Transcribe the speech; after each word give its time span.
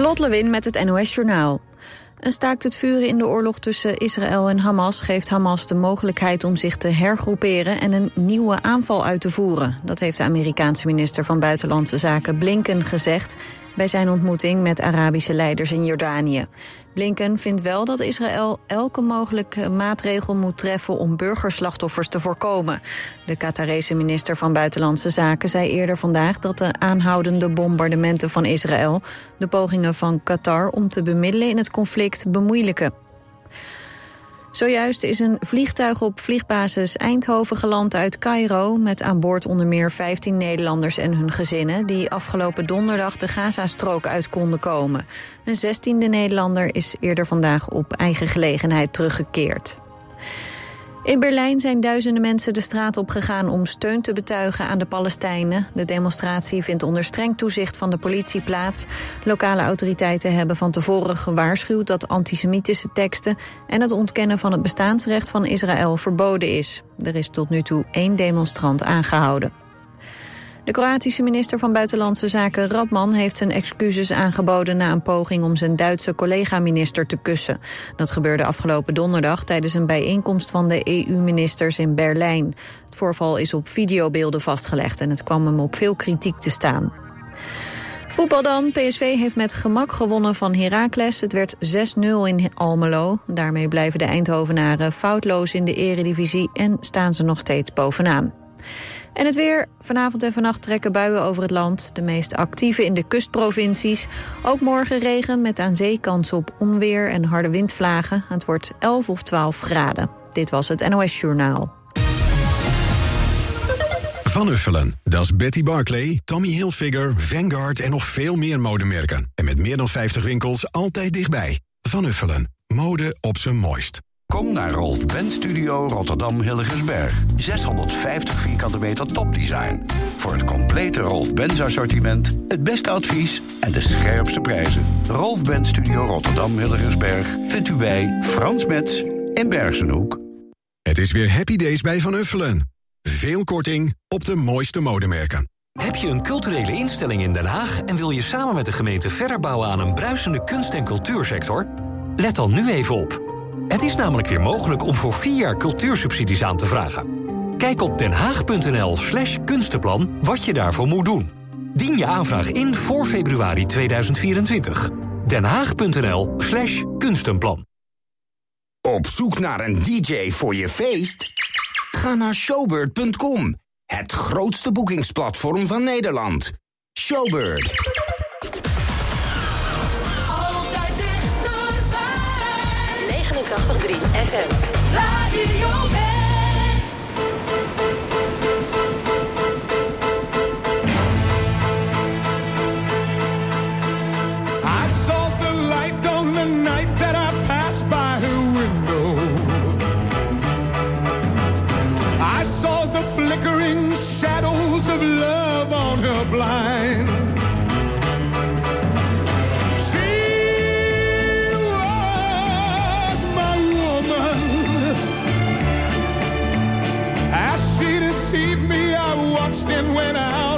Lot 0.00 0.18
Lewin 0.18 0.50
met 0.50 0.64
het 0.64 0.84
NOS 0.84 1.14
Journaal. 1.14 1.60
Een 2.18 2.32
staakt 2.32 2.62
het 2.62 2.76
vuren 2.76 3.06
in 3.06 3.18
de 3.18 3.26
oorlog 3.26 3.58
tussen 3.58 3.96
Israël 3.96 4.48
en 4.48 4.58
Hamas 4.58 5.00
geeft 5.00 5.28
Hamas 5.28 5.66
de 5.66 5.74
mogelijkheid 5.74 6.44
om 6.44 6.56
zich 6.56 6.76
te 6.76 6.88
hergroeperen 6.88 7.80
en 7.80 7.92
een 7.92 8.10
nieuwe 8.14 8.62
aanval 8.62 9.04
uit 9.04 9.20
te 9.20 9.30
voeren. 9.30 9.76
Dat 9.84 9.98
heeft 9.98 10.16
de 10.16 10.22
Amerikaanse 10.22 10.86
minister 10.86 11.24
van 11.24 11.40
Buitenlandse 11.40 11.98
Zaken 11.98 12.38
Blinken 12.38 12.84
gezegd 12.84 13.36
bij 13.76 13.88
zijn 13.88 14.10
ontmoeting 14.10 14.62
met 14.62 14.80
Arabische 14.80 15.34
leiders 15.34 15.72
in 15.72 15.84
Jordanië. 15.84 16.46
Blinken 16.94 17.38
vindt 17.38 17.62
wel 17.62 17.84
dat 17.84 18.00
Israël 18.00 18.58
elke 18.66 19.00
mogelijke 19.00 19.68
maatregel 19.68 20.34
moet 20.34 20.58
treffen 20.58 20.98
om 20.98 21.16
burgerslachtoffers 21.16 22.08
te 22.08 22.20
voorkomen. 22.20 22.80
De 23.26 23.36
Qatarese 23.36 23.94
minister 23.94 24.36
van 24.36 24.52
Buitenlandse 24.52 25.10
Zaken 25.10 25.48
zei 25.48 25.68
eerder 25.68 25.96
vandaag 25.96 26.38
dat 26.38 26.58
de 26.58 26.72
aanhoudende 26.78 27.48
bombardementen 27.50 28.30
van 28.30 28.44
Israël 28.44 29.02
de 29.36 29.46
pogingen 29.46 29.94
van 29.94 30.20
Qatar 30.22 30.68
om 30.68 30.88
te 30.88 31.02
bemiddelen 31.02 31.48
in 31.48 31.56
het 31.56 31.70
conflict 31.70 32.30
bemoeilijken. 32.30 33.09
Zojuist 34.50 35.02
is 35.02 35.18
een 35.18 35.36
vliegtuig 35.40 36.02
op 36.02 36.20
vliegbasis 36.20 36.96
Eindhoven 36.96 37.56
geland 37.56 37.94
uit 37.94 38.18
Cairo... 38.18 38.76
met 38.76 39.02
aan 39.02 39.20
boord 39.20 39.46
onder 39.46 39.66
meer 39.66 39.90
15 39.90 40.36
Nederlanders 40.36 40.98
en 40.98 41.14
hun 41.14 41.30
gezinnen... 41.30 41.86
die 41.86 42.10
afgelopen 42.10 42.66
donderdag 42.66 43.16
de 43.16 43.28
Gazastrook 43.28 44.06
uit 44.06 44.28
konden 44.28 44.58
komen. 44.58 45.06
Een 45.44 45.56
zestiende 45.56 46.06
Nederlander 46.06 46.74
is 46.74 46.94
eerder 47.00 47.26
vandaag 47.26 47.68
op 47.68 47.92
eigen 47.92 48.26
gelegenheid 48.26 48.92
teruggekeerd. 48.92 49.80
In 51.10 51.20
Berlijn 51.20 51.60
zijn 51.60 51.80
duizenden 51.80 52.22
mensen 52.22 52.52
de 52.52 52.60
straat 52.60 52.96
op 52.96 53.08
gegaan 53.08 53.48
om 53.48 53.66
steun 53.66 54.02
te 54.02 54.12
betuigen 54.12 54.66
aan 54.66 54.78
de 54.78 54.86
Palestijnen. 54.86 55.66
De 55.74 55.84
demonstratie 55.84 56.62
vindt 56.62 56.82
onder 56.82 57.04
streng 57.04 57.38
toezicht 57.38 57.76
van 57.76 57.90
de 57.90 57.98
politie 57.98 58.40
plaats. 58.40 58.84
Lokale 59.24 59.62
autoriteiten 59.62 60.34
hebben 60.34 60.56
van 60.56 60.70
tevoren 60.70 61.16
gewaarschuwd 61.16 61.86
dat 61.86 62.08
antisemitische 62.08 62.88
teksten 62.92 63.36
en 63.66 63.80
het 63.80 63.92
ontkennen 63.92 64.38
van 64.38 64.52
het 64.52 64.62
bestaansrecht 64.62 65.30
van 65.30 65.46
Israël 65.46 65.96
verboden 65.96 66.56
is. 66.56 66.82
Er 67.02 67.16
is 67.16 67.28
tot 67.28 67.48
nu 67.48 67.62
toe 67.62 67.84
één 67.90 68.16
demonstrant 68.16 68.82
aangehouden. 68.82 69.59
De 70.64 70.72
Kroatische 70.72 71.22
minister 71.22 71.58
van 71.58 71.72
Buitenlandse 71.72 72.28
Zaken 72.28 72.68
Radman 72.68 73.12
heeft 73.12 73.36
zijn 73.36 73.50
excuses 73.50 74.12
aangeboden 74.12 74.76
na 74.76 74.90
een 74.90 75.02
poging 75.02 75.44
om 75.44 75.56
zijn 75.56 75.76
Duitse 75.76 76.14
collega-minister 76.14 77.06
te 77.06 77.16
kussen. 77.16 77.60
Dat 77.96 78.10
gebeurde 78.10 78.44
afgelopen 78.44 78.94
donderdag 78.94 79.44
tijdens 79.44 79.74
een 79.74 79.86
bijeenkomst 79.86 80.50
van 80.50 80.68
de 80.68 80.80
EU-ministers 80.84 81.78
in 81.78 81.94
Berlijn. 81.94 82.54
Het 82.84 82.96
voorval 82.96 83.36
is 83.36 83.54
op 83.54 83.68
videobeelden 83.68 84.40
vastgelegd 84.40 85.00
en 85.00 85.10
het 85.10 85.22
kwam 85.22 85.46
hem 85.46 85.60
op 85.60 85.76
veel 85.76 85.96
kritiek 85.96 86.36
te 86.38 86.50
staan. 86.50 86.92
Voetbal 88.08 88.42
dan. 88.42 88.70
PSV 88.72 88.98
heeft 88.98 89.36
met 89.36 89.54
gemak 89.54 89.92
gewonnen 89.92 90.34
van 90.34 90.54
Heracles. 90.54 91.20
Het 91.20 91.32
werd 91.32 91.54
6-0 91.54 92.00
in 92.24 92.50
Almelo. 92.54 93.18
Daarmee 93.26 93.68
blijven 93.68 93.98
de 93.98 94.04
Eindhovenaren 94.04 94.92
foutloos 94.92 95.54
in 95.54 95.64
de 95.64 95.74
eredivisie... 95.74 96.50
en 96.52 96.76
staan 96.80 97.14
ze 97.14 97.22
nog 97.22 97.38
steeds 97.38 97.72
bovenaan. 97.72 98.39
En 99.20 99.26
het 99.26 99.34
weer. 99.34 99.66
Vanavond 99.80 100.22
en 100.22 100.32
vannacht 100.32 100.62
trekken 100.62 100.92
buien 100.92 101.22
over 101.22 101.42
het 101.42 101.50
land. 101.50 101.90
De 101.94 102.02
meest 102.02 102.34
actieve 102.34 102.84
in 102.84 102.94
de 102.94 103.06
kustprovincies. 103.08 104.06
Ook 104.42 104.60
morgen 104.60 104.98
regen 104.98 105.40
met 105.40 105.58
aan 105.58 105.76
zee 105.76 106.00
kans 106.00 106.32
op 106.32 106.54
onweer 106.58 107.10
en 107.10 107.24
harde 107.24 107.50
windvlagen. 107.50 108.24
Het 108.28 108.44
wordt 108.44 108.72
11 108.78 109.08
of 109.08 109.22
12 109.22 109.60
graden. 109.60 110.10
Dit 110.32 110.50
was 110.50 110.68
het 110.68 110.88
NOS 110.88 111.20
Journaal. 111.20 111.72
Van 114.22 114.48
Uffelen, 114.48 115.00
dat 115.02 115.22
is 115.22 115.36
Betty 115.36 115.62
Barclay, 115.62 116.20
Tommy 116.24 116.48
Hilfiger, 116.48 117.14
Vanguard 117.16 117.80
en 117.80 117.90
nog 117.90 118.06
veel 118.06 118.36
meer 118.36 118.60
modemerken. 118.60 119.30
En 119.34 119.44
met 119.44 119.58
meer 119.58 119.76
dan 119.76 119.88
50 119.88 120.24
winkels 120.24 120.72
altijd 120.72 121.12
dichtbij. 121.12 121.60
Van 121.82 122.04
Uffelen, 122.04 122.52
mode 122.66 123.16
op 123.20 123.38
zijn 123.38 123.56
mooist. 123.56 124.00
Kom 124.30 124.52
naar 124.52 124.70
Rolf 124.70 125.06
Ben 125.06 125.30
Studio 125.30 125.86
Rotterdam 125.86 126.40
Hilligensberg. 126.40 127.22
650 127.36 128.38
vierkante 128.40 128.78
meter 128.78 129.06
topdesign. 129.06 129.82
Voor 130.16 130.32
het 130.32 130.44
complete 130.44 131.00
Rolf 131.00 131.34
Benz 131.34 131.60
assortiment, 131.60 132.38
het 132.48 132.64
beste 132.64 132.90
advies 132.90 133.42
en 133.60 133.72
de 133.72 133.80
scherpste 133.80 134.40
prijzen. 134.40 134.82
Rolf 135.08 135.42
Ben 135.42 135.66
Studio 135.66 136.06
Rotterdam 136.06 136.58
Hilligensberg 136.58 137.28
vindt 137.48 137.68
u 137.68 137.74
bij 137.74 138.18
Frans 138.22 138.66
Metz 138.66 139.02
in 139.34 139.48
Bergenhoek. 139.48 140.20
Het 140.82 140.98
is 140.98 141.12
weer 141.12 141.32
Happy 141.32 141.56
Days 141.56 141.80
bij 141.80 142.00
Van 142.00 142.14
Uffelen. 142.14 142.70
Veel 143.02 143.44
korting 143.44 143.94
op 144.08 144.24
de 144.24 144.36
mooiste 144.36 144.80
modemerken. 144.80 145.48
Heb 145.72 145.94
je 145.94 146.08
een 146.08 146.22
culturele 146.22 146.72
instelling 146.72 147.22
in 147.22 147.32
Den 147.32 147.46
Haag... 147.46 147.80
en 147.80 147.96
wil 147.96 148.10
je 148.10 148.22
samen 148.22 148.54
met 148.54 148.64
de 148.64 148.72
gemeente 148.72 149.10
verder 149.10 149.40
bouwen 149.40 149.68
aan 149.68 149.80
een 149.80 149.94
bruisende 149.94 150.44
kunst- 150.44 150.74
en 150.74 150.84
cultuursector? 150.84 151.66
Let 152.16 152.34
dan 152.34 152.54
nu 152.54 152.70
even 152.70 152.94
op. 152.94 153.29
Het 153.70 153.82
is 153.82 153.96
namelijk 153.96 154.28
weer 154.28 154.40
mogelijk 154.40 154.82
om 154.82 154.94
voor 154.94 155.12
vier 155.12 155.36
jaar 155.36 155.56
cultuursubsidies 155.56 156.42
aan 156.42 156.56
te 156.56 156.66
vragen. 156.66 157.26
Kijk 157.56 157.82
op 157.82 157.98
denhaag.nl 157.98 158.96
slash 158.96 159.36
kunstenplan 159.44 160.18
wat 160.20 160.44
je 160.44 160.52
daarvoor 160.52 160.86
moet 160.86 161.04
doen. 161.04 161.30
Dien 161.74 161.96
je 161.96 162.06
aanvraag 162.06 162.48
in 162.48 162.74
voor 162.74 163.04
februari 163.04 163.66
2024. 163.66 164.90
denhaag.nl 165.26 166.34
slash 166.36 166.82
kunstenplan. 166.98 167.66
Op 168.80 169.06
zoek 169.06 169.38
naar 169.38 169.60
een 169.60 169.82
DJ 169.82 170.30
voor 170.30 170.54
je 170.54 170.68
feest? 170.68 171.32
Ga 171.90 172.14
naar 172.14 172.34
showbird.com, 172.34 173.56
het 173.86 174.12
grootste 174.12 174.72
boekingsplatform 174.72 175.66
van 175.66 175.82
Nederland. 175.82 176.52
Showbird. 176.98 177.72
FM. 183.52 184.46
Radio 184.94 186.09
and 219.52 219.94
went 219.96 220.16
out 220.16 220.49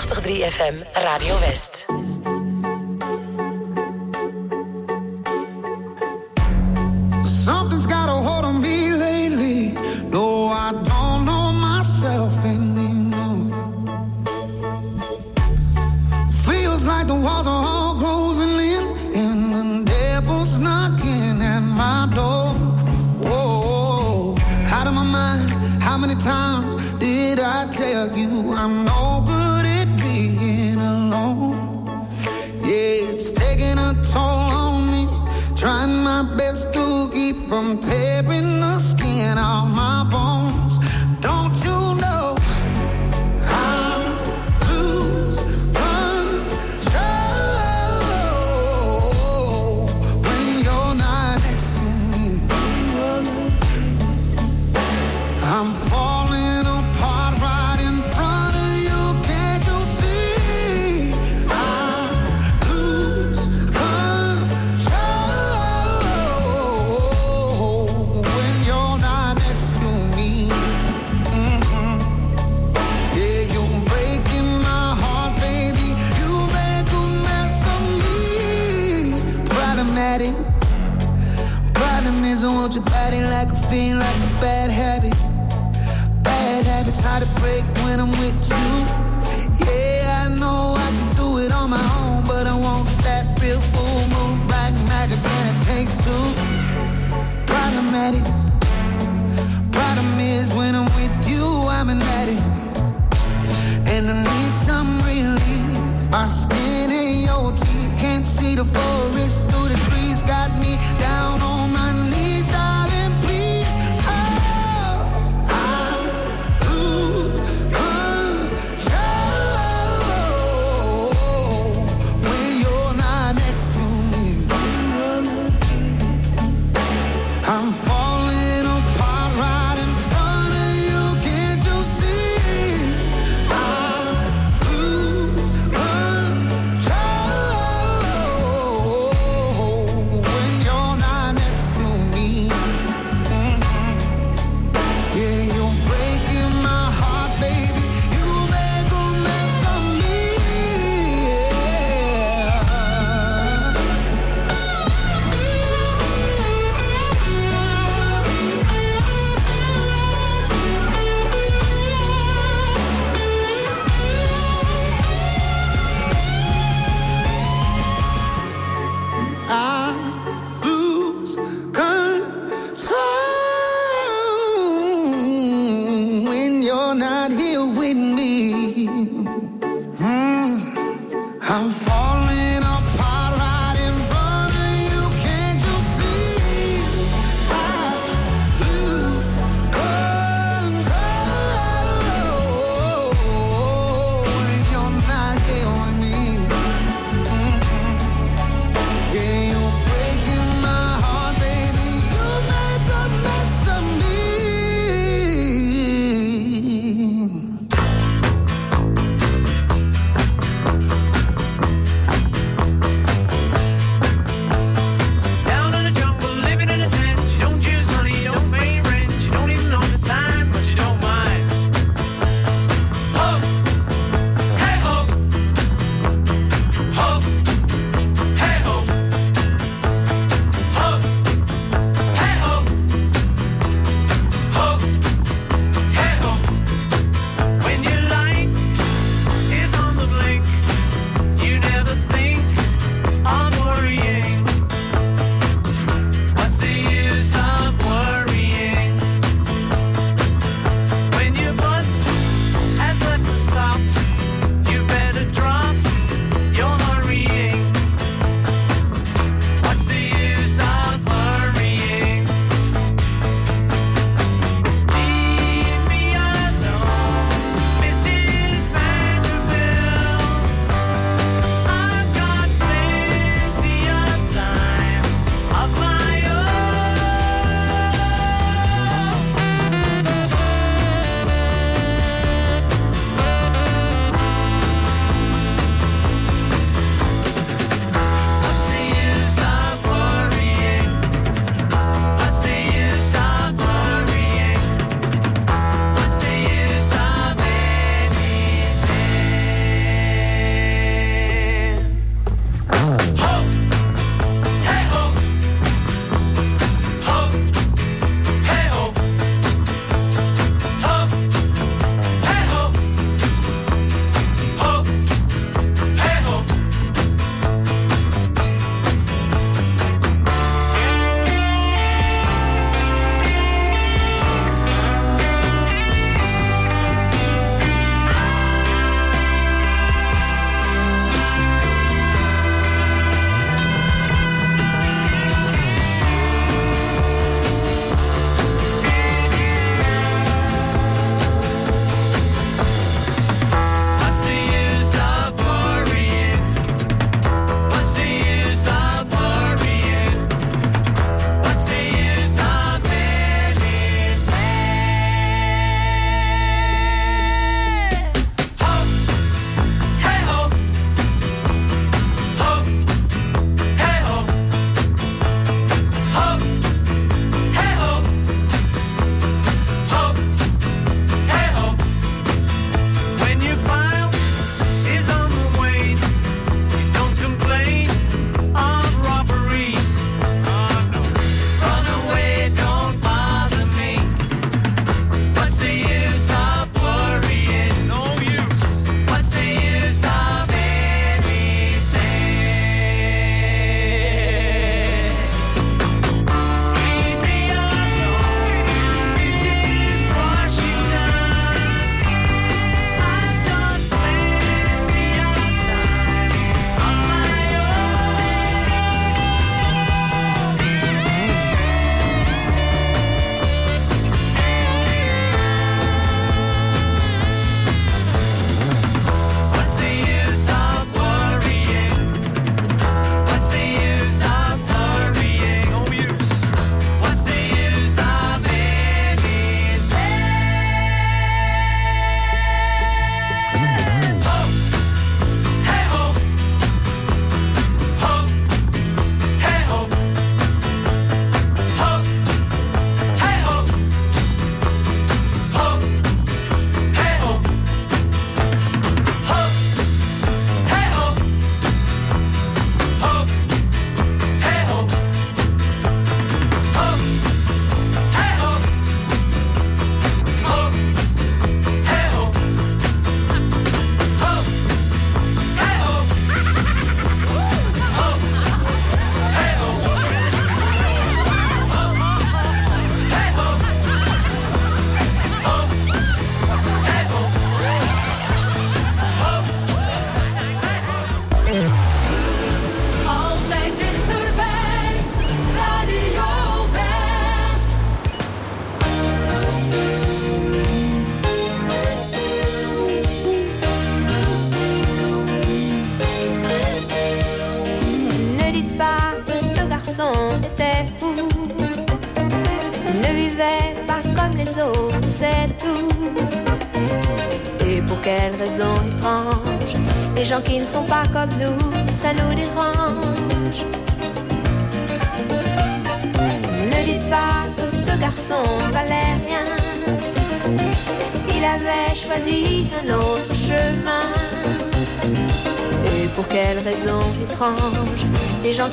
FM 0.00 0.82
Radio 1.04 1.36
West. 1.40 2.39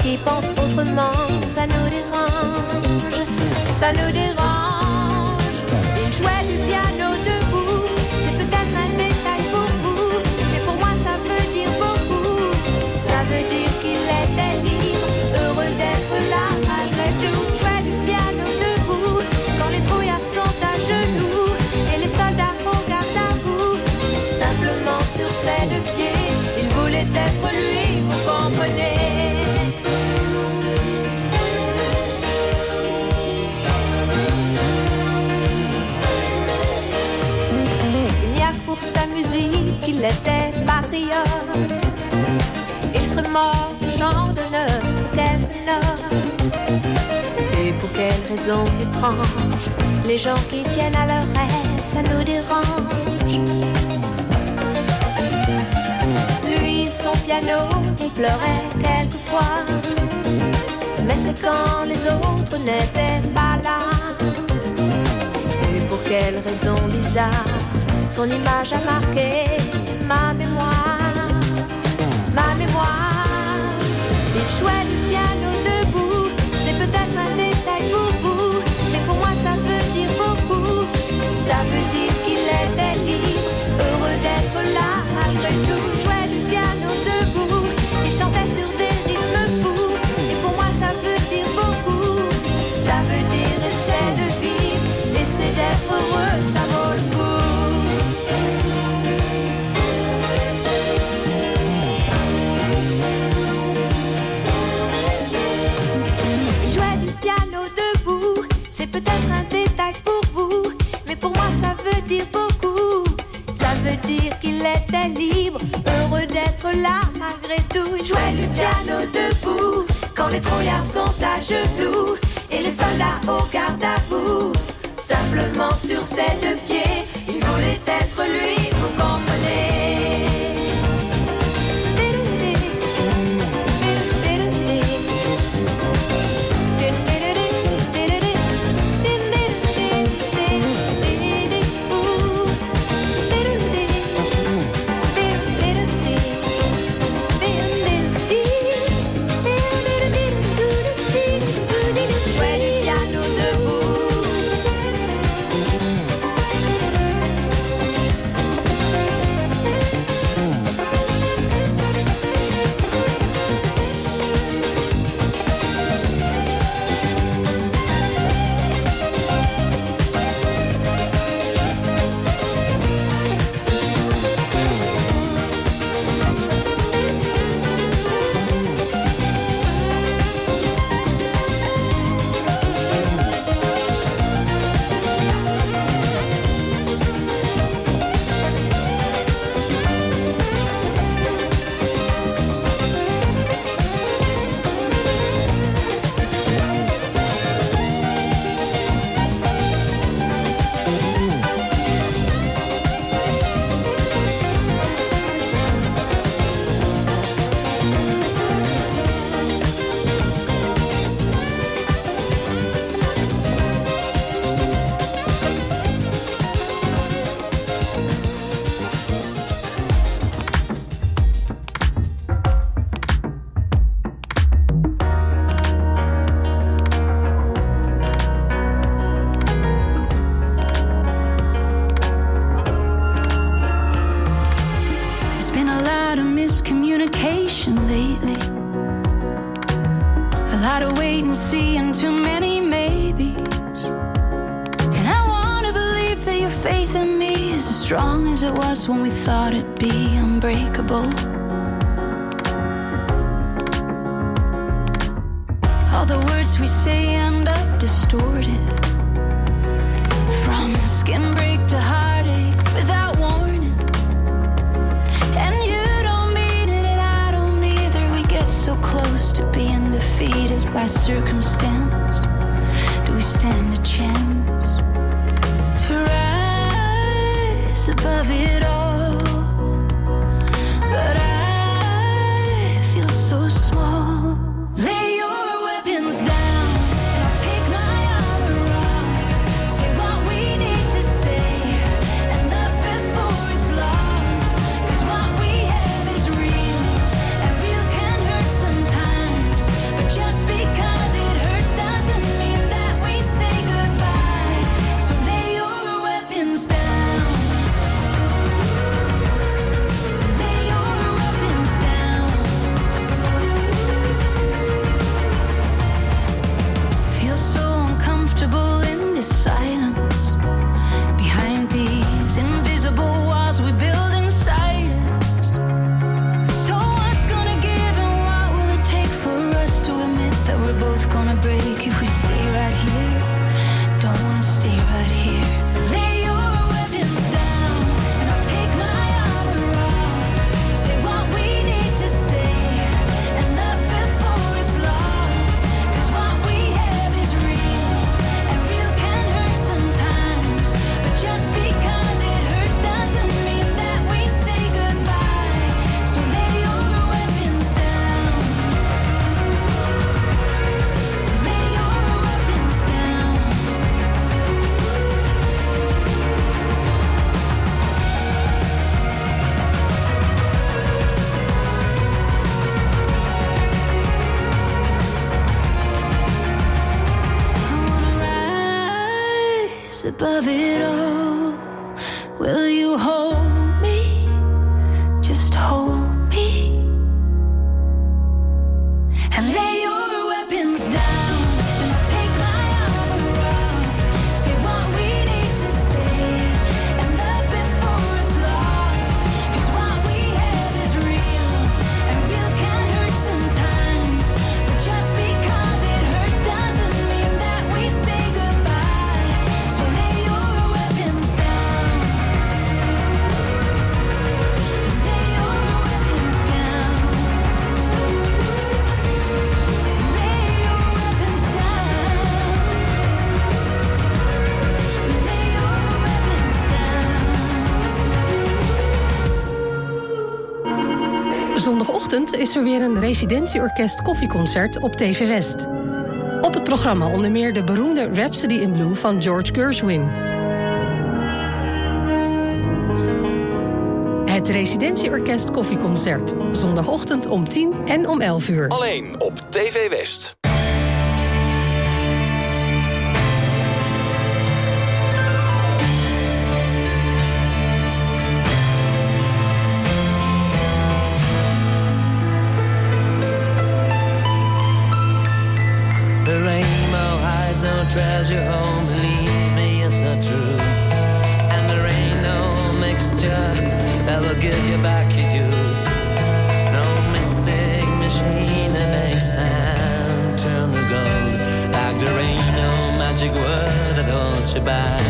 Qui 0.08 0.18
pensent 0.18 0.52
autrement, 0.52 1.12
ça 1.46 1.64
nous 1.68 1.88
dérange. 1.90 3.28
Ça 3.80 3.92
nous 3.92 4.12
dérange. 4.22 5.58
Il 6.02 6.12
jouait 6.18 6.44
du 6.50 6.58
piano 6.68 7.08
debout. 7.30 7.84
C'est 8.24 8.38
peut-être 8.42 8.76
un 8.86 8.92
détail 9.04 9.44
pour 9.52 9.70
vous, 9.84 10.12
mais 10.52 10.62
pour 10.66 10.76
moi 10.76 10.94
ça 11.06 11.16
veut 11.28 11.48
dire 11.58 11.74
beaucoup. 11.84 12.40
Ça 13.08 13.20
veut 13.30 13.46
dire 13.54 13.72
qu'il 13.82 14.04
était 14.24 14.56
libre, 14.68 15.10
heureux 15.42 15.72
d'être 15.82 16.16
là 16.34 16.46
malgré 16.72 17.08
tout. 17.22 17.42
Jouait 17.60 17.84
du 17.90 17.96
piano 18.08 18.46
debout 18.64 19.20
quand 19.60 19.72
les 19.76 19.84
trouillards 19.90 20.30
sont 20.38 20.58
à 20.72 20.74
genoux 20.90 21.52
et 21.92 21.98
les 22.04 22.12
soldats 22.20 22.56
regardent 22.70 23.24
à 23.30 23.34
vous. 23.44 23.76
Simplement 24.42 25.02
sur 25.18 25.32
ses 25.44 25.64
deux 25.72 25.84
pieds, 25.96 26.24
il 26.62 26.68
voulait 26.76 27.12
être 27.26 27.48
lui, 27.60 28.02
vous 28.08 28.22
comprenez. 28.32 28.97
Qu'il 39.98 40.06
était 40.06 40.54
patriote. 40.66 41.28
Il 42.94 43.06
serait 43.08 43.30
mort 43.30 43.74
de 43.82 43.90
genre 43.90 44.30
d'honneur 44.36 44.82
pour 44.96 45.12
quelques 45.12 45.62
notes. 45.66 46.06
Et 47.60 47.72
pour 47.74 47.92
quelle 47.94 48.22
raison 48.30 48.64
étrange, 48.82 49.64
les 50.06 50.18
gens 50.18 50.42
qui 50.50 50.62
tiennent 50.62 50.96
à 50.96 51.08
leurs 51.08 51.30
rêves, 51.38 51.84
ça 51.86 52.02
nous 52.04 52.24
dérange. 52.24 53.40
Lui, 56.46 56.88
son 57.04 57.18
piano, 57.26 57.60
il 58.00 58.12
pleurait 58.12 58.66
quelquefois. 58.82 59.66
Mais 61.08 61.16
c'est 61.24 61.42
quand 61.42 61.86
les 61.86 62.04
autres 62.06 62.58
n'étaient 62.60 63.28
pas 63.34 63.58
là. 63.64 63.80
Et 65.76 65.80
pour 65.90 66.02
quelle 66.04 66.36
raison 66.48 66.76
bizarre, 66.88 67.58
son 68.12 68.26
image 68.26 68.74
a 68.74 68.92
marqué 68.92 69.67
ma 70.08 70.34
mémoire. 70.34 70.98
Ma 72.34 72.56
mémoire, 72.56 73.74
il 74.36 74.48
jouait 74.58 74.87
malgré 117.78 117.84
tout. 117.84 117.96
Il 118.00 118.06
jouait 118.06 118.34
du 118.36 118.48
piano 118.50 119.06
debout, 119.14 119.86
quand 120.16 120.28
les 120.30 120.42
trouillards 120.42 120.86
sont 120.86 121.14
à 121.24 121.42
genoux 121.42 122.16
et 122.52 122.62
les 122.62 122.72
soldats 122.72 123.20
au 123.28 123.42
garde 123.52 123.84
à 123.84 124.00
vous. 124.10 124.54
Simplement 125.08 125.72
sur 125.76 126.02
ses 126.02 126.34
deux 126.42 126.56
pieds, 126.68 127.06
il 127.28 127.44
voulait 127.44 127.80
être 127.88 128.24
lui, 128.30 128.57
when 248.88 249.02
we 249.02 249.10
thought 249.10 249.54
it'd 249.54 249.80
be 249.80 250.16
unbreakable. 250.16 251.08
All 255.94 256.06
the 256.06 256.24
words 256.30 256.58
we 256.60 256.68
say 256.68 257.16
end 257.16 257.50
up 257.50 257.80
distorted. 257.80 258.66
From 260.44 260.74
skin 260.86 261.34
break 261.34 261.66
to 261.68 261.80
heartache 261.80 262.64
without 262.76 263.18
warning. 263.18 263.78
And 265.46 265.56
you 265.70 265.84
don't 266.10 266.34
mean 266.34 266.70
it, 266.70 266.86
and 266.94 267.02
I 267.02 267.32
don't 267.32 267.64
either. 267.64 268.14
We 268.14 268.24
get 268.24 268.48
so 268.48 268.76
close 268.78 269.34
to 269.34 269.46
being 269.52 269.92
defeated 269.92 270.64
by 270.74 270.88
circumstance. 270.88 271.77
residentieorkest 433.00 434.02
koffieconcert 434.02 434.80
op 434.80 434.96
TV 434.96 435.28
West. 435.28 435.68
Op 436.42 436.54
het 436.54 436.64
programma 436.64 437.14
onder 437.14 437.32
meer 437.32 437.54
de 437.54 437.64
beroemde 437.64 438.10
Rhapsody 438.14 438.54
in 438.54 438.72
Blue 438.72 438.96
van 438.96 439.22
George 439.22 439.54
Gershwin. 439.54 440.02
Het 444.26 444.50
Residentieorkest 444.50 445.52
Koffieconcert. 445.52 446.34
Zondagochtend 446.52 447.28
om 447.28 447.50
10 447.50 447.74
en 447.86 448.10
om 448.10 448.22
11 448.22 448.50
uur. 448.50 448.68
Alleen 448.68 449.22
op 449.22 449.38
TV 449.50 449.90
West. 449.90 450.37
passerby 484.60 485.07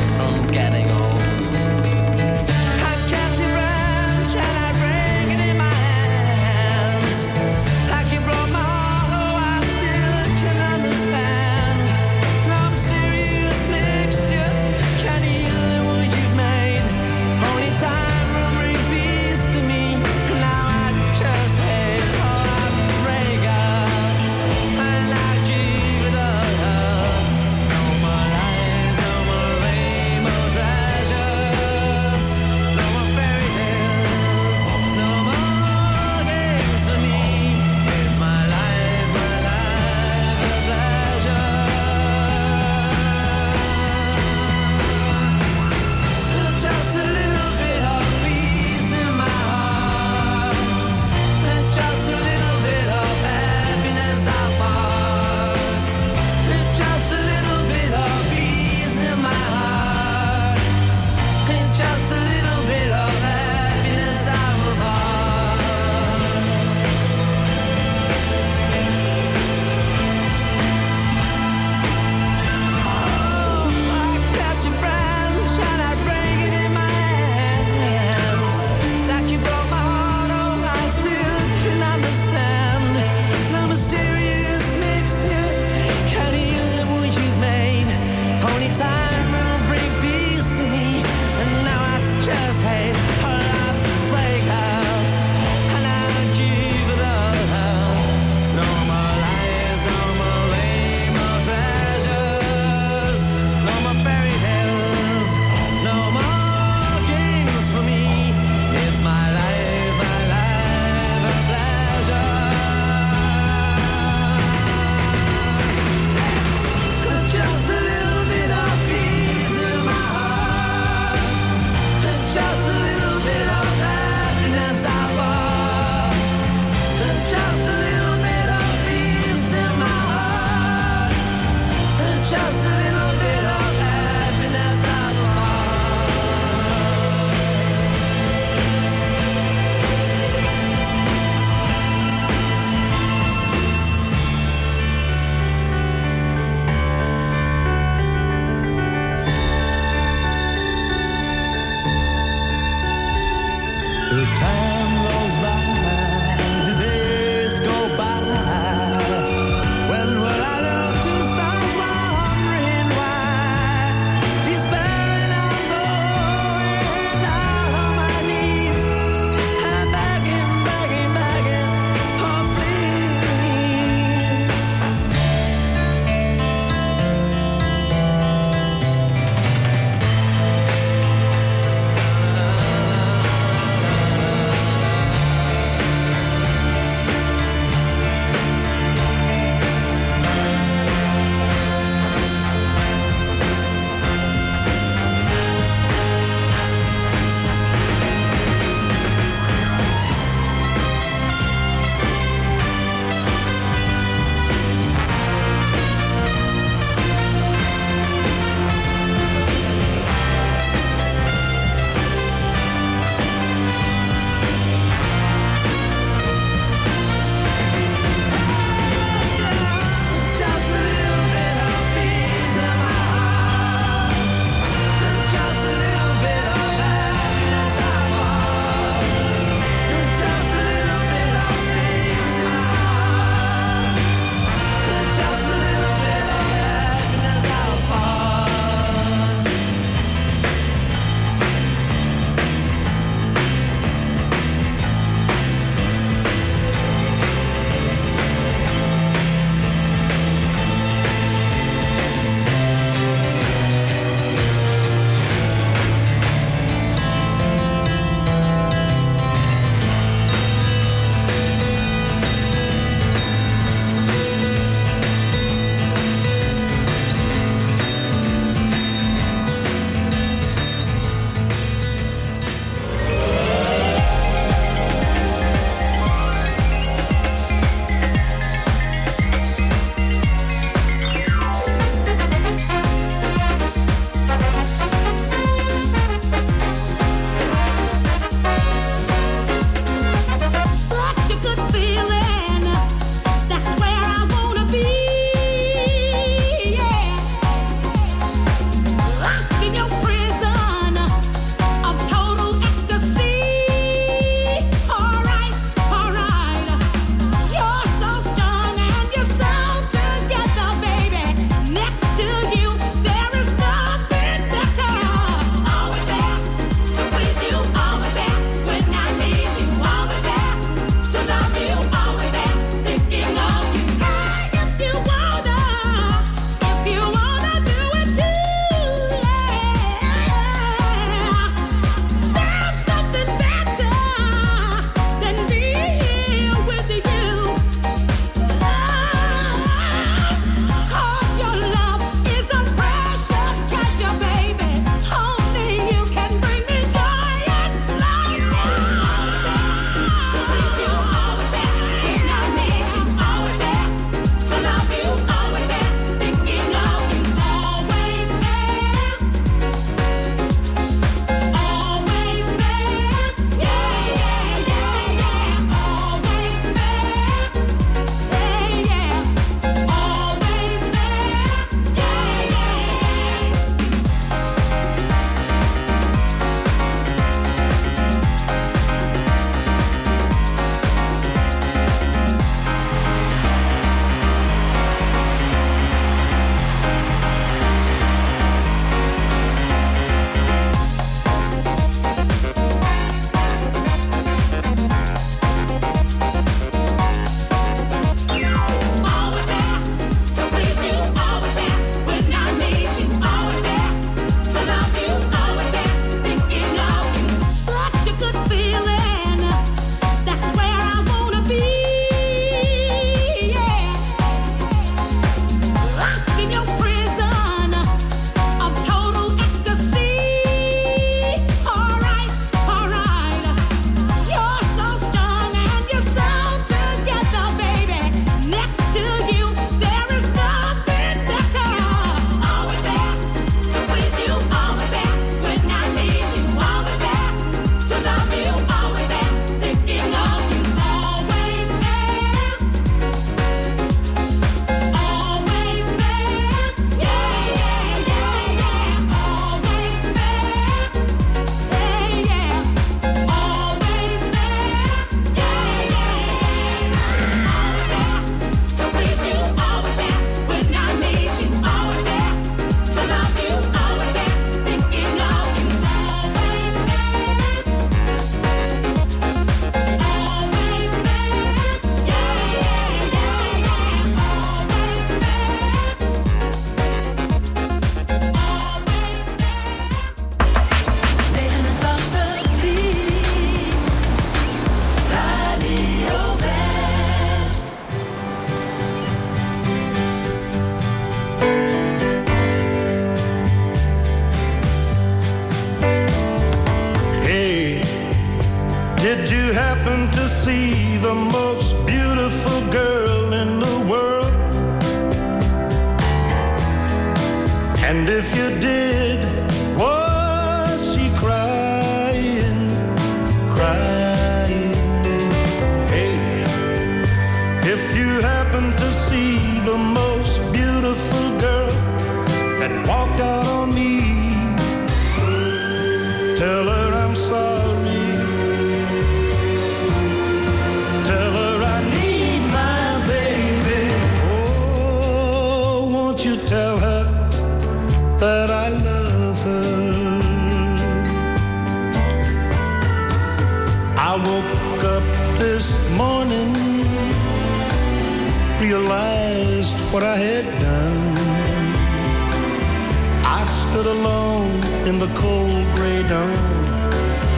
in 554.87 554.99
the 554.99 555.13
cold 555.15 555.65
gray 555.75 556.01
dawn. 556.03 556.37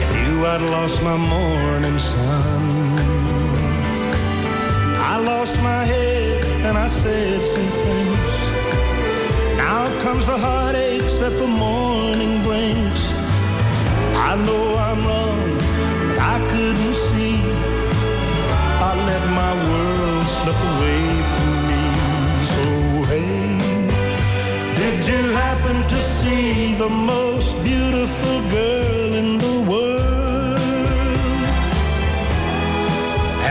I 0.04 0.22
knew 0.22 0.46
I'd 0.46 0.62
lost 0.70 1.02
my 1.02 1.16
morning 1.16 1.98
sun. 1.98 2.62
I 5.12 5.16
lost 5.18 5.56
my 5.60 5.84
head 5.84 6.44
and 6.66 6.78
I 6.78 6.86
said 6.86 7.44
some 7.44 7.70
things. 7.82 8.38
Now 9.56 9.80
comes 10.04 10.26
the 10.26 10.38
heartaches 10.38 11.18
that 11.18 11.34
the 11.42 11.48
morning 11.48 12.40
brings. 12.42 13.02
I 14.30 14.32
know 14.46 14.64
I'm 14.88 15.00
wrong, 15.08 15.50
but 16.08 16.18
I 16.34 16.36
couldn't 16.50 16.96
see. 17.08 17.36
I 18.88 18.90
let 19.10 19.24
my 19.42 19.52
world 19.68 20.24
slip 20.36 20.60
away 20.72 21.02
from 21.32 21.50
me. 21.68 21.82
So 22.52 22.64
hey. 23.10 23.79
Did 25.00 25.08
you 25.08 25.32
happen 25.32 25.88
to 25.88 25.96
see 25.96 26.74
the 26.74 26.90
most 26.90 27.56
beautiful 27.64 28.42
girl 28.50 29.14
in 29.14 29.38
the 29.38 29.60
world? 29.70 30.58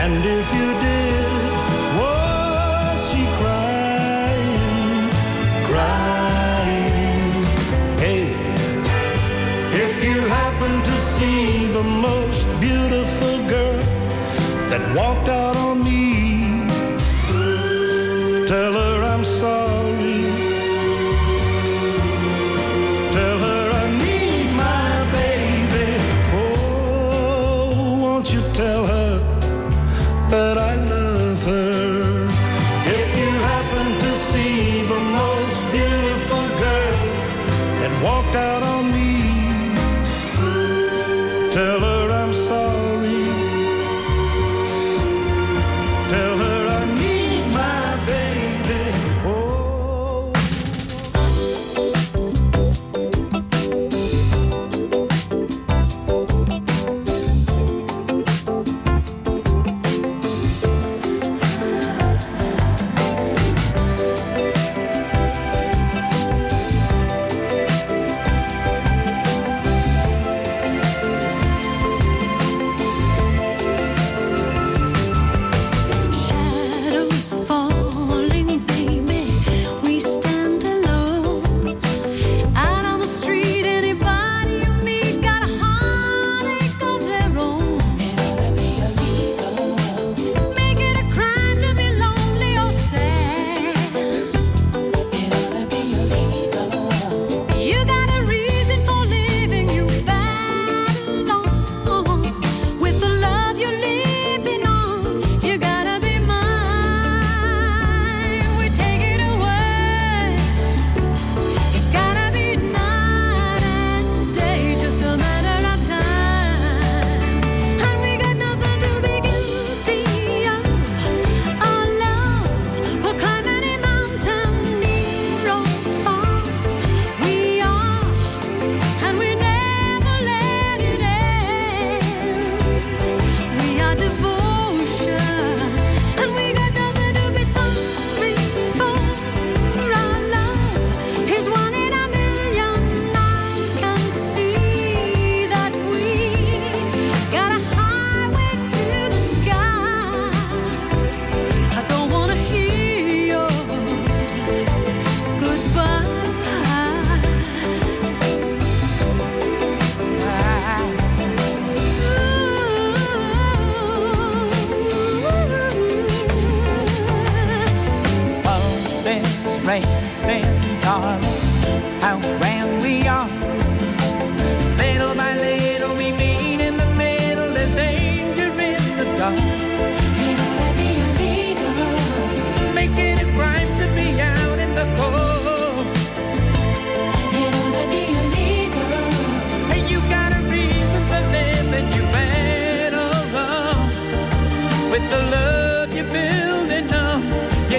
And 0.00 0.24
if 0.24 0.54
you 0.54 0.80
did, 0.80 0.99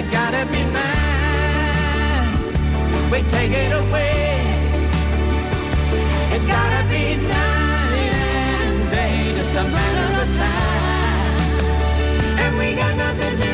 You 0.02 0.10
gotta 0.10 0.44
be 0.46 0.64
mine. 0.72 2.34
We 3.12 3.22
take 3.22 3.52
it 3.52 3.72
away. 3.72 4.40
It's 6.32 6.46
gotta 6.46 6.82
be 6.88 7.16
mine, 7.16 8.12
and 8.12 8.90
day, 8.90 9.32
just 9.36 9.52
a 9.52 9.64
matter 9.76 10.22
of 10.22 10.28
time. 10.36 11.36
And 12.42 12.56
we 12.58 12.74
got 12.74 12.96
nothing 12.96 13.36
to 13.36 13.51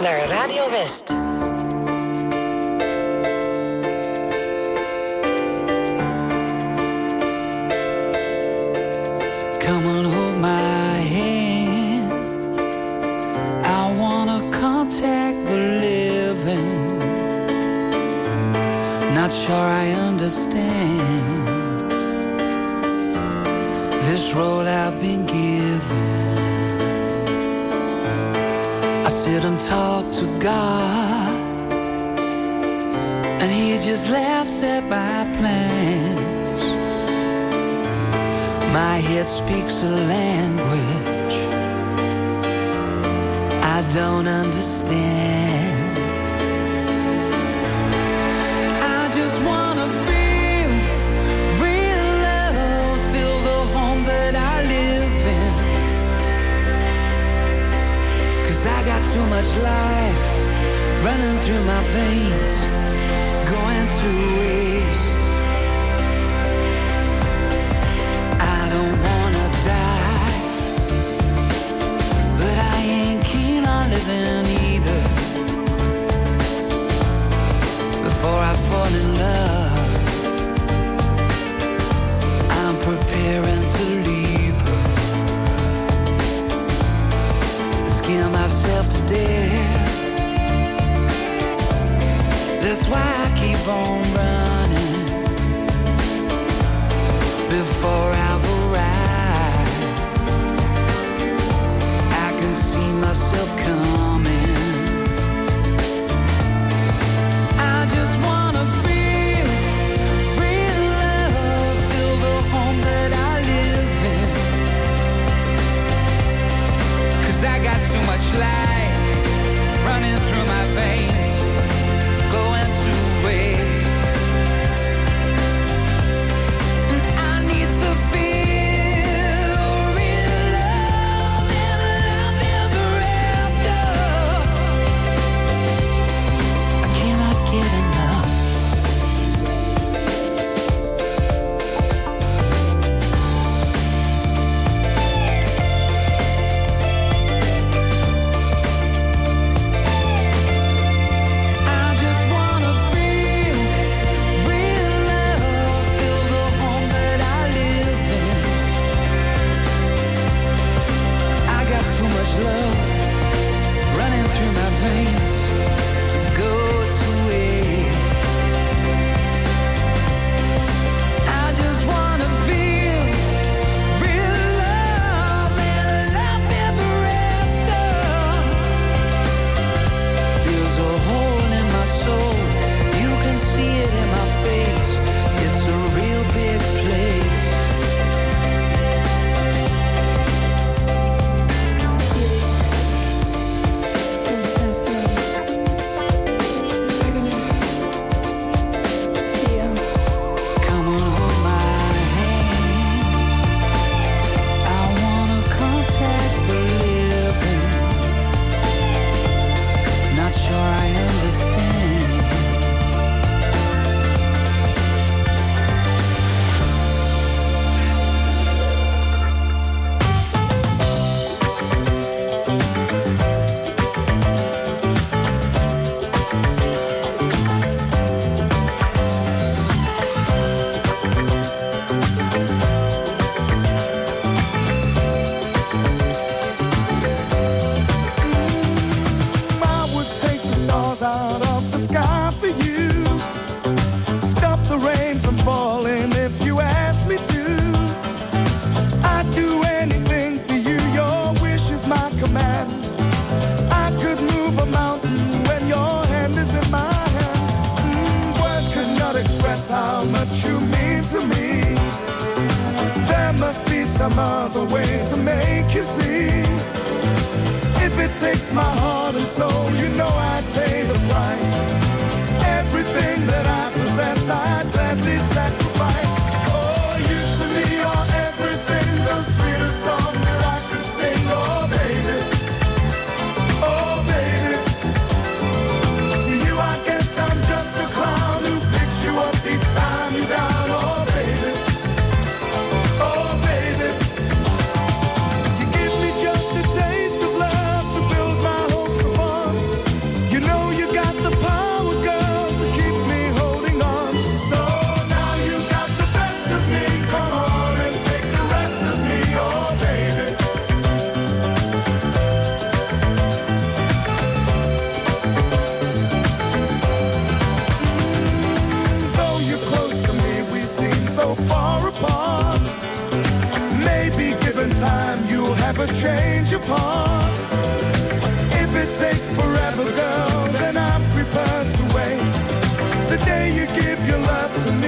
naar 0.00 0.28
Radio 0.28 0.70
West. 0.70 1.12
to 334.60 334.72
me. 334.72 334.87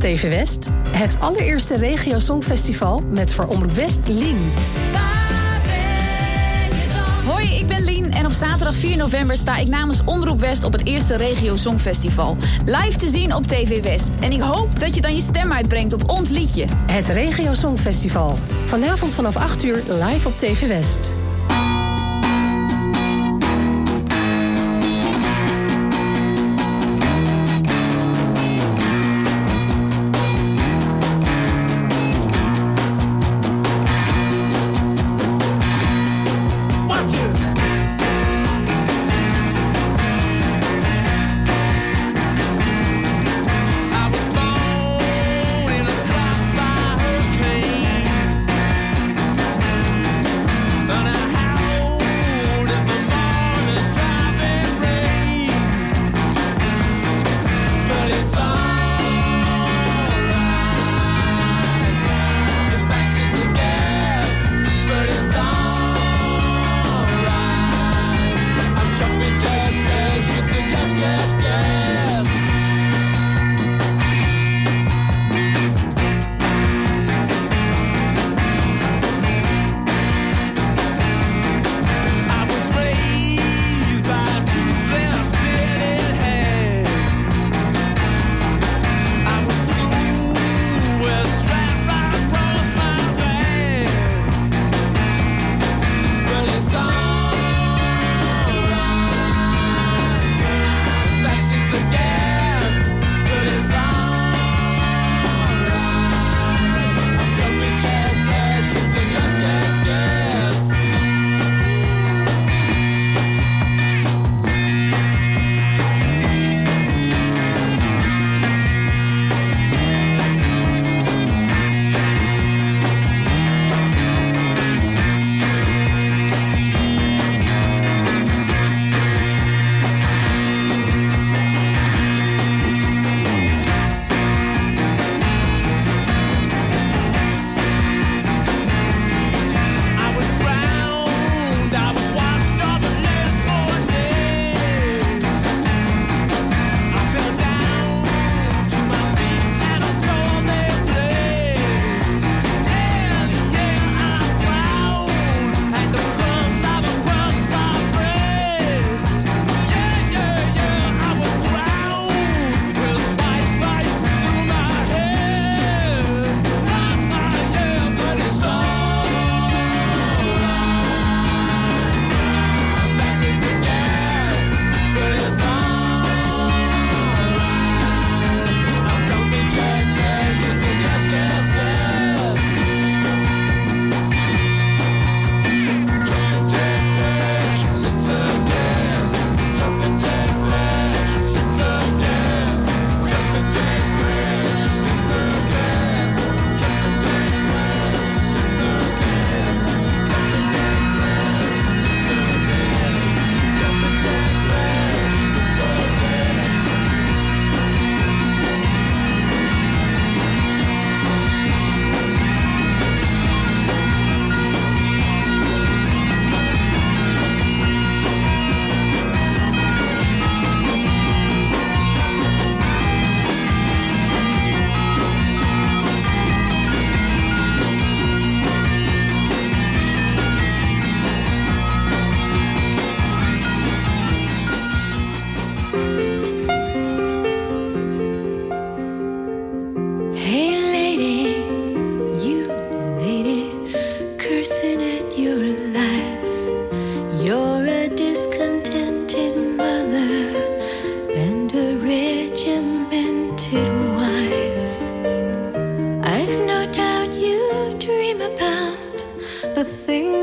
TV 0.00 0.22
West. 0.22 0.68
Het 0.88 1.16
allereerste 1.20 1.76
Regio 1.76 2.18
Songfestival 2.18 3.02
met 3.10 3.32
voor 3.32 3.44
Omroep 3.44 3.72
West 3.72 4.08
Lien. 4.08 4.52
Hoi, 7.24 7.46
ik 7.58 7.66
ben 7.66 7.84
Lien 7.84 8.12
en 8.12 8.26
op 8.26 8.32
zaterdag 8.32 8.74
4 8.74 8.96
november 8.96 9.36
sta 9.36 9.56
ik 9.56 9.68
namens 9.68 10.04
Omroep 10.04 10.40
West 10.40 10.64
op 10.64 10.72
het 10.72 10.86
eerste 10.86 11.16
Regio 11.16 11.56
Songfestival. 11.56 12.36
Live 12.64 12.98
te 12.98 13.08
zien 13.08 13.34
op 13.34 13.46
TV 13.46 13.82
West. 13.82 14.10
En 14.20 14.32
ik 14.32 14.40
hoop 14.40 14.80
dat 14.80 14.94
je 14.94 15.00
dan 15.00 15.14
je 15.14 15.20
stem 15.20 15.52
uitbrengt 15.52 15.92
op 15.92 16.10
ons 16.10 16.30
liedje. 16.30 16.64
Het 16.90 17.06
Regio 17.06 17.54
Songfestival. 17.54 18.38
Vanavond 18.64 19.12
vanaf 19.12 19.36
8 19.36 19.64
uur 19.64 19.82
live 19.88 20.28
op 20.28 20.38
TV 20.38 20.68
West. 20.68 21.19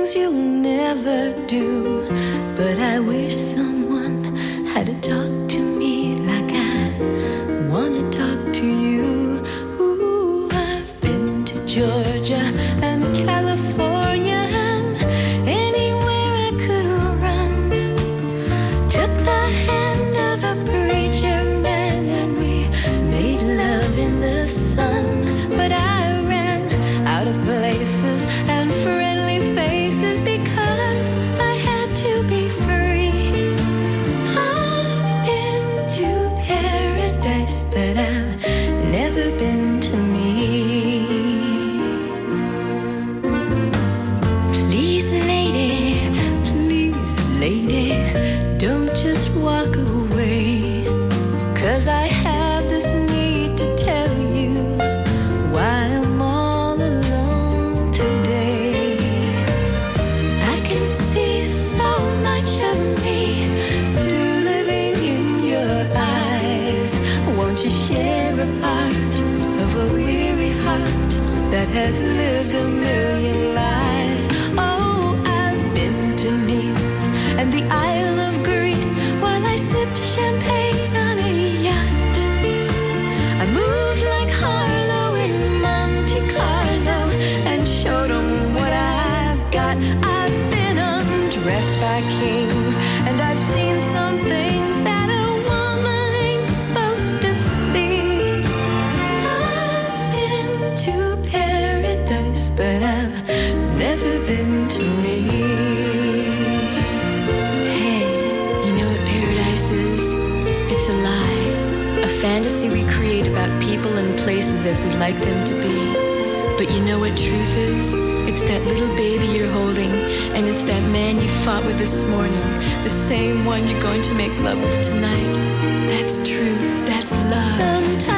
things 0.08 0.16
you'll 0.16 0.32
never 0.32 1.34
do, 1.48 2.06
but 2.56 2.80
I 2.80 3.00
will. 3.00 3.17
fantasy 112.28 112.68
we 112.70 112.84
create 112.92 113.26
about 113.26 113.50
people 113.62 113.94
and 113.96 114.20
places 114.20 114.66
as 114.66 114.82
we'd 114.82 114.96
like 114.96 115.18
them 115.18 115.46
to 115.46 115.54
be. 115.64 115.78
But 116.58 116.70
you 116.74 116.82
know 116.84 117.00
what 117.00 117.18
truth 117.18 117.56
is? 117.56 117.94
It's 118.30 118.42
that 118.42 118.62
little 118.66 118.94
baby 118.98 119.28
you're 119.28 119.50
holding, 119.50 119.92
and 120.36 120.46
it's 120.46 120.64
that 120.64 120.84
man 120.92 121.22
you 121.22 121.30
fought 121.46 121.64
with 121.64 121.78
this 121.78 122.04
morning, 122.10 122.48
the 122.84 122.90
same 122.90 123.46
one 123.46 123.66
you're 123.66 123.82
going 123.82 124.02
to 124.02 124.14
make 124.14 124.38
love 124.42 124.60
with 124.60 124.84
tonight. 124.84 125.34
That's 125.88 126.18
truth, 126.18 126.86
that's 126.86 127.14
love. 127.32 127.60
Sometimes 127.64 128.17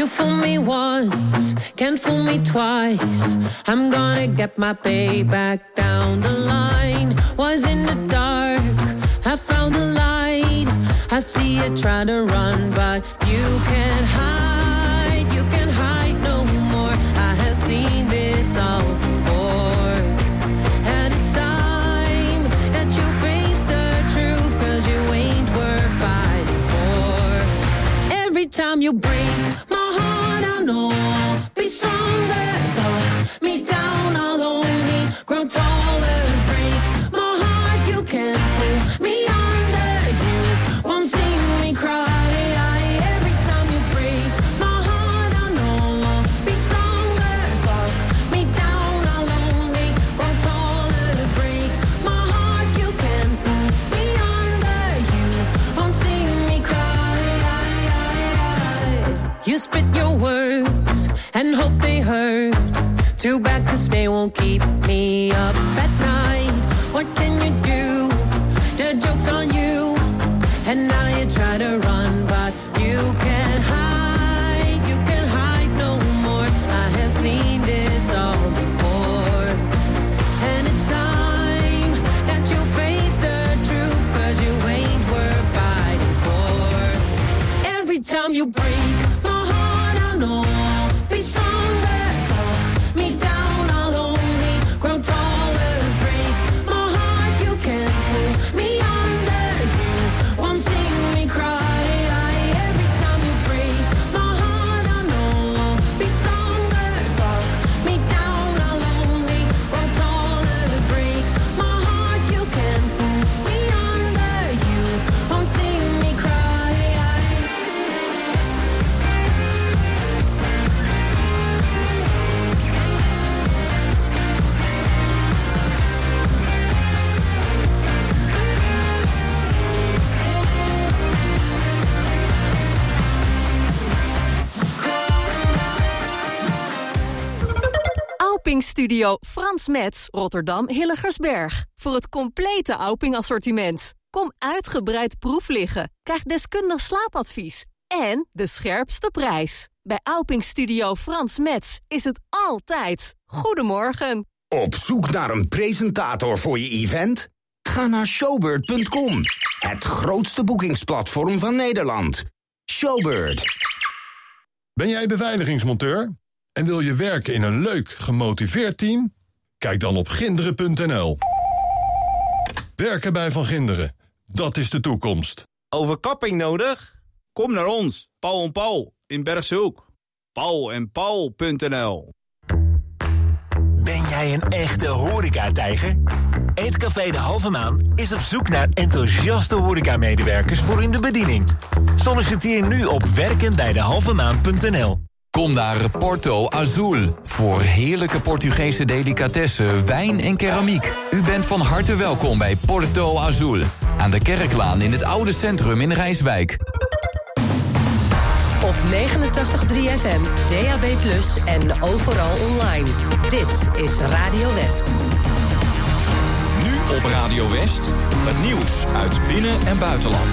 You 0.00 0.06
fool 0.06 0.34
me 0.34 0.56
once, 0.56 1.54
can't 1.76 2.00
fool 2.00 2.22
me 2.24 2.42
twice. 2.42 3.36
I'm 3.66 3.90
gonna 3.90 4.28
get 4.28 4.56
my 4.56 4.72
payback 4.72 5.74
down 5.74 6.22
the 6.22 6.32
line. 6.32 7.14
Was 7.36 7.66
in 7.66 7.84
the 7.84 7.96
dark, 8.08 8.62
I 9.26 9.36
found 9.36 9.74
the 9.74 9.84
light. 10.02 10.68
I 11.10 11.20
see 11.20 11.56
you 11.56 11.76
try 11.76 12.06
to 12.06 12.24
run, 12.24 12.70
but 12.70 13.04
you 13.28 13.44
can't 13.72 14.06
hide, 14.06 15.26
you 15.34 15.42
can't 15.54 15.70
hide 15.70 16.18
no 16.22 16.46
more. 16.72 16.94
I 17.28 17.34
have 17.42 17.56
seen 17.56 18.08
this 18.08 18.56
all 18.56 18.80
before. 19.04 19.98
And 20.96 21.12
it's 21.12 21.32
time 21.32 22.42
that 22.72 22.88
you 22.96 23.06
face 23.20 23.62
the 23.74 23.86
truth, 24.14 24.52
cause 24.62 24.82
you 24.88 25.00
ain't 25.12 25.50
worth 25.54 25.92
fighting 26.00 26.62
for. 26.72 28.14
Every 28.24 28.46
time 28.46 28.80
you 28.80 28.94
break 28.94 29.36
my 29.68 29.89
know. 30.72 31.42
Be 31.54 31.66
so 31.68 31.89
Too 63.20 63.38
bad, 63.38 63.66
this 63.66 63.86
day 63.86 64.08
won't 64.08 64.34
keep 64.34 64.64
me 64.88 65.30
up. 65.30 65.69
Studio 138.80 139.16
Frans 139.26 139.68
Metz, 139.68 140.06
Rotterdam 140.10 140.68
Hilligersberg. 140.68 141.64
Voor 141.76 141.94
het 141.94 142.08
complete 142.08 142.72
Auping 142.72 143.16
assortiment. 143.16 143.94
Kom 144.10 144.32
uitgebreid 144.38 145.18
proef 145.18 145.48
liggen. 145.48 145.92
Krijg 146.02 146.22
deskundig 146.22 146.80
slaapadvies. 146.80 147.64
En 147.86 148.28
de 148.32 148.46
scherpste 148.46 149.10
prijs. 149.10 149.68
Bij 149.82 150.00
Auping 150.02 150.44
Studio 150.44 150.94
Frans 150.94 151.38
Metz 151.38 151.78
is 151.88 152.04
het 152.04 152.20
altijd. 152.28 153.14
Goedemorgen. 153.26 154.26
Op 154.48 154.74
zoek 154.74 155.10
naar 155.10 155.30
een 155.30 155.48
presentator 155.48 156.38
voor 156.38 156.58
je 156.58 156.68
event? 156.68 157.28
Ga 157.62 157.86
naar 157.86 158.06
showbird.com, 158.06 159.20
het 159.58 159.84
grootste 159.84 160.44
boekingsplatform 160.44 161.38
van 161.38 161.56
Nederland. 161.56 162.24
Showbird. 162.70 163.42
Ben 164.74 164.88
jij 164.88 165.06
beveiligingsmonteur 165.06 166.19
en 166.60 166.66
wil 166.66 166.80
je 166.80 166.94
werken 166.94 167.34
in 167.34 167.42
een 167.42 167.60
leuk, 167.60 167.88
gemotiveerd 167.88 168.78
team? 168.78 169.14
Kijk 169.58 169.80
dan 169.80 169.96
op 169.96 170.08
ginderen.nl. 170.08 171.18
Werken 172.76 173.12
bij 173.12 173.30
Van 173.30 173.46
Ginderen, 173.46 173.96
dat 174.32 174.56
is 174.56 174.70
de 174.70 174.80
toekomst. 174.80 175.46
Overkapping 175.68 176.36
nodig? 176.36 177.02
Kom 177.32 177.52
naar 177.52 177.66
ons, 177.66 178.08
Paul 178.18 178.44
en 178.44 178.52
Paul 178.52 178.94
in 179.06 179.22
Bergshoek. 179.22 179.90
Paul 180.32 180.72
en 180.72 180.90
Paul.nl 180.90 182.12
Ben 183.82 184.02
jij 184.08 184.34
een 184.34 184.42
echte 184.42 184.88
horecatijger? 184.88 185.96
Eetcafé 186.54 187.10
De 187.10 187.18
Halve 187.18 187.50
Maan 187.50 187.92
is 187.94 188.12
op 188.12 188.20
zoek 188.20 188.48
naar 188.48 188.68
enthousiaste 188.72 189.54
horecamedewerkers 189.54 190.60
voor 190.60 190.82
in 190.82 190.90
de 190.90 191.00
bediening. 191.00 191.48
Solliciteer 191.96 192.68
nu 192.68 192.84
op 192.84 193.04
werkenbijdehalvemaan.nl. 193.04 195.09
Kom 195.40 195.52
naar 195.52 195.90
Porto 195.98 196.48
Azul 196.48 197.18
voor 197.22 197.60
heerlijke 197.60 198.20
Portugese 198.20 198.84
delicatessen, 198.84 199.86
wijn 199.86 200.20
en 200.20 200.36
keramiek. 200.36 200.92
U 201.10 201.22
bent 201.22 201.44
van 201.44 201.60
harte 201.60 201.96
welkom 201.96 202.38
bij 202.38 202.56
Porto 202.66 203.18
Azul. 203.18 203.62
Aan 203.96 204.10
de 204.10 204.18
Kerklaan 204.18 204.80
in 204.80 204.92
het 204.92 205.04
oude 205.04 205.32
centrum 205.32 205.80
in 205.80 205.92
Rijswijk. 205.92 206.56
Op 208.62 208.74
89.3 208.90 209.98
FM, 209.98 210.22
DAB+, 210.48 210.84
en 211.44 211.82
overal 211.82 212.36
online. 212.48 212.88
Dit 213.28 213.82
is 213.84 213.98
Radio 213.98 214.54
West. 214.54 214.92
Nu 216.62 216.96
op 216.96 217.04
Radio 217.04 217.50
West, 217.50 217.92
het 218.12 218.42
nieuws 218.42 218.84
uit 218.94 219.26
binnen- 219.26 219.66
en 219.66 219.78
buitenland. 219.78 220.30